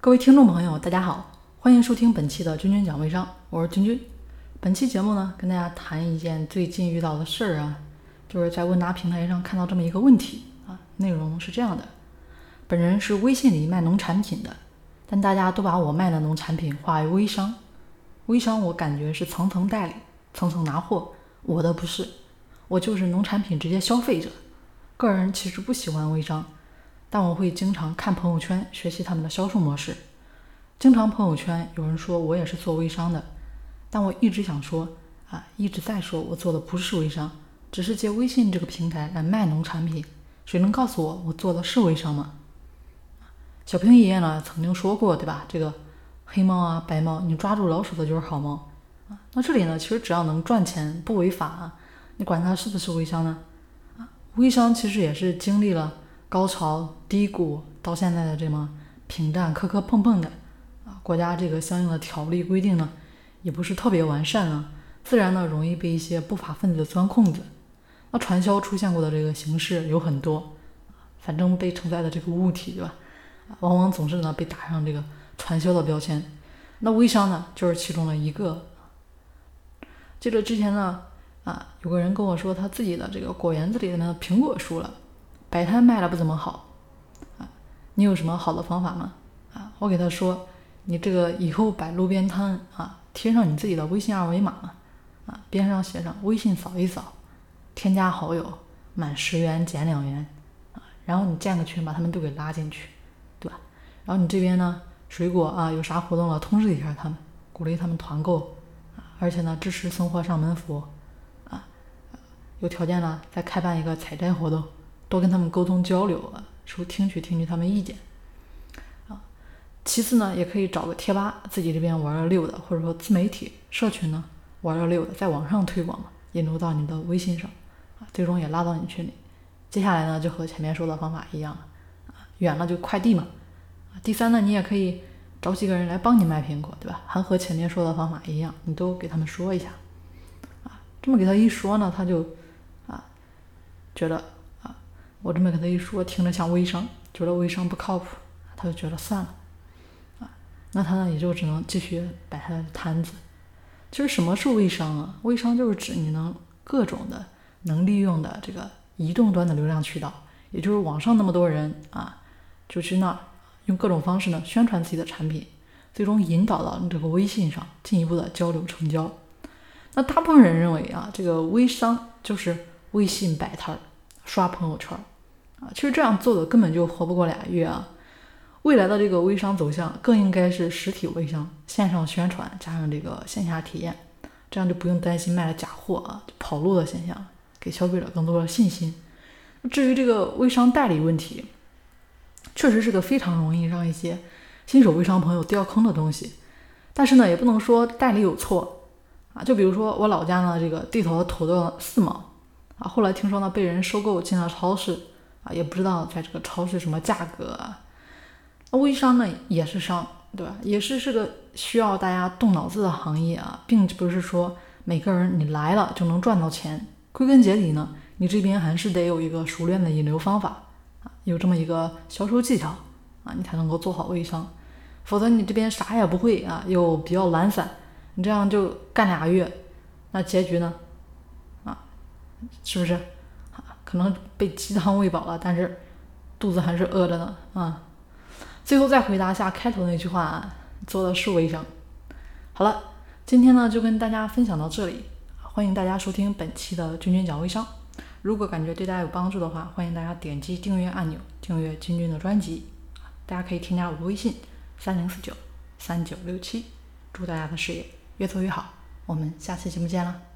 [0.00, 4.00] 各位听众朋友，大家好，欢迎收听本期的君君讲微商，我是君君。
[4.60, 7.76] 本期节目呢，跟大家谈一件最近遇到的事儿啊，
[8.28, 11.82] 就是在问答平台上看到这么一个问题啊，内容是这样的：
[12.68, 14.56] 本人是微信里卖农产品的，
[15.08, 17.52] 但大家都把我卖的农产品划为微商。
[18.26, 19.94] 微商我感觉是层层代理，
[20.32, 21.10] 层层拿货，
[21.42, 22.08] 我的不是，
[22.68, 24.30] 我就是农产品直接消费者。
[24.96, 26.44] 个人其实不喜欢微商。
[27.10, 29.96] 但我会经常看朋友圈，学习他们的销售模式。
[30.78, 33.24] 经常朋友圈有人说我也是做微商的，
[33.90, 34.88] 但我一直想说
[35.30, 37.30] 啊，一直在说我做的不是微商，
[37.72, 40.04] 只是借微信这个平台来卖农产品。
[40.44, 42.34] 谁能告诉我我做的是微商吗？
[43.66, 45.44] 小平爷爷呢曾经说过，对吧？
[45.48, 45.72] 这个
[46.26, 48.68] 黑猫啊白猫，你抓住老鼠的就是好猫
[49.08, 49.18] 啊。
[49.32, 51.72] 那这里呢，其实只要能赚钱不违法，
[52.18, 53.38] 你管它是不是微商呢？
[53.98, 55.94] 啊，微商其实也是经历了。
[56.28, 58.68] 高潮低谷到现在的这么
[59.06, 60.28] 平淡磕磕碰碰的
[60.84, 62.90] 啊，国家这个相应的条例规定呢，
[63.42, 64.70] 也不是特别完善啊，
[65.02, 67.40] 自然呢容易被一些不法分子钻空子。
[68.10, 70.54] 那传销出现过的这个形式有很多，
[71.18, 72.94] 反正被承载的这个物体对吧，
[73.60, 75.02] 往往总是呢被打上这个
[75.38, 76.22] 传销的标签。
[76.80, 78.66] 那微商呢就是其中的一个。
[80.20, 81.00] 记得之前呢
[81.44, 84.92] 啊，有个人跟我说他自己的这个果园子里的那苹果树了。
[85.50, 86.66] 摆摊卖的不怎么好，
[87.38, 87.48] 啊，
[87.94, 89.12] 你有什么好的方法吗？
[89.54, 90.46] 啊，我给他说，
[90.84, 94.72] 你这个以后摆路边摊啊，贴上你自己的微信二维码嘛，
[95.26, 97.14] 啊，边上写上微信扫一扫，
[97.74, 98.58] 添加好友，
[98.94, 100.26] 满十元减两元，
[100.74, 102.90] 啊，然后你建个群，把他们都给拉进去，
[103.40, 103.58] 对吧？
[104.04, 107.16] 然后你这边呢，水果啊有啥活动了，通知一下他们，
[107.54, 108.54] 鼓励他们团购，
[108.96, 110.82] 啊，而且呢支持送货上门服务，
[111.50, 111.64] 啊，
[112.60, 114.62] 有条件呢再开办一个采摘活动。
[115.08, 117.96] 多跟他们沟通交流啊，说听取听取他们意见
[119.08, 119.18] 啊。
[119.84, 124.22] 其次呢，也可以找个贴吧，自己这边玩的溜的，或者说自媒体社群呢
[124.60, 127.50] 玩的溜的，在网上推广嘛，引流到你的微信上
[127.98, 129.12] 啊，最终也拉到你群里。
[129.70, 131.56] 接下来呢，就和前面说的方法一样
[132.08, 133.26] 啊，远了就快递嘛
[133.92, 133.96] 啊。
[134.02, 135.00] 第三呢，你也可以
[135.40, 137.00] 找几个人来帮你卖苹果，对吧？
[137.06, 139.68] 还和前面说的方法一样，你都给他们说一下
[140.64, 140.82] 啊。
[141.00, 142.26] 这么给他一说呢，他就
[142.86, 143.02] 啊
[143.94, 144.22] 觉得。
[145.22, 148.06] 我这么跟他一说，听着像微商，觉得微商不靠谱，
[148.56, 149.34] 他就觉得算了，
[150.20, 150.30] 啊，
[150.72, 153.12] 那他呢也就只能继续摆他的摊子。
[153.90, 155.16] 其实什么是微商啊？
[155.22, 157.26] 微商就是指你能各种的
[157.62, 160.12] 能利用的这个移动端的流量渠道，
[160.50, 162.22] 也就是网上那么多人啊，
[162.68, 163.18] 就去那儿
[163.66, 165.46] 用各种方式呢宣传自己的产品，
[165.92, 169.10] 最终引导到你这个微信上进一步的交流成交。
[169.94, 173.80] 那大部分人认为啊，这个微商就是微信摆摊儿。
[174.28, 174.96] 刷朋友圈
[175.60, 177.88] 啊，其实这样做的根本就活不过俩月啊！
[178.62, 183.96] 未来的这个微商走向更应该是实体微商，线上宣传加上这个线下体验，
[184.50, 187.26] 这样就不用担心卖了假货啊、跑路的现象，
[187.58, 188.94] 给消费者更多的信心。
[189.70, 191.46] 至于这个微商代理问题，
[192.54, 194.18] 确实是个非常容易让一些
[194.66, 196.34] 新手微商朋友掉坑的东西。
[196.92, 198.88] 但是呢，也不能说代理有错
[199.32, 199.42] 啊。
[199.42, 202.24] 就比如说我老家呢，这个地头土豆四毛。
[202.78, 204.98] 啊，后来听说呢，被人收购进了超市，
[205.42, 207.52] 啊，也不知道在这个超市什么价格。
[207.52, 207.80] 啊。
[208.70, 210.06] 那微商呢也是商，
[210.36, 210.54] 对吧？
[210.62, 216.86] 也是是个需要大家动脑子的行业啊，并不是说每个人你来了就能赚到钱。
[217.10, 220.64] 归根结底呢，你这边还是得有一个熟练的引流方法
[221.02, 222.68] 啊，有这么一个销售技巧
[223.24, 224.46] 啊，你才能够做好微商。
[225.04, 227.68] 否则你这边啥也不会啊，又比较懒散，
[228.14, 229.50] 你这样就干俩月，
[230.10, 230.72] 那结局呢？
[232.64, 232.98] 是不是？
[233.84, 235.80] 可能被鸡汤喂饱了，但是
[236.38, 237.82] 肚子还是饿着呢啊！
[238.62, 240.46] 最后再回答一下开头那句话：
[240.86, 241.64] 做的是微商。
[242.52, 242.82] 好了，
[243.24, 245.06] 今天呢就跟大家分享到这里，
[245.42, 247.66] 欢迎大家收听本期的君君讲微商。
[248.20, 252.66] 如果感觉对大家有帮助的话，欢迎大家点击订阅按钮，订阅君君的专辑。
[253.24, 254.36] 大家可以添加我的微信：
[254.78, 255.32] 三零四九
[255.78, 256.66] 三九六七。
[257.10, 257.86] 祝大家的事业
[258.18, 258.66] 越做越好，
[259.06, 260.27] 我们下期节目见了。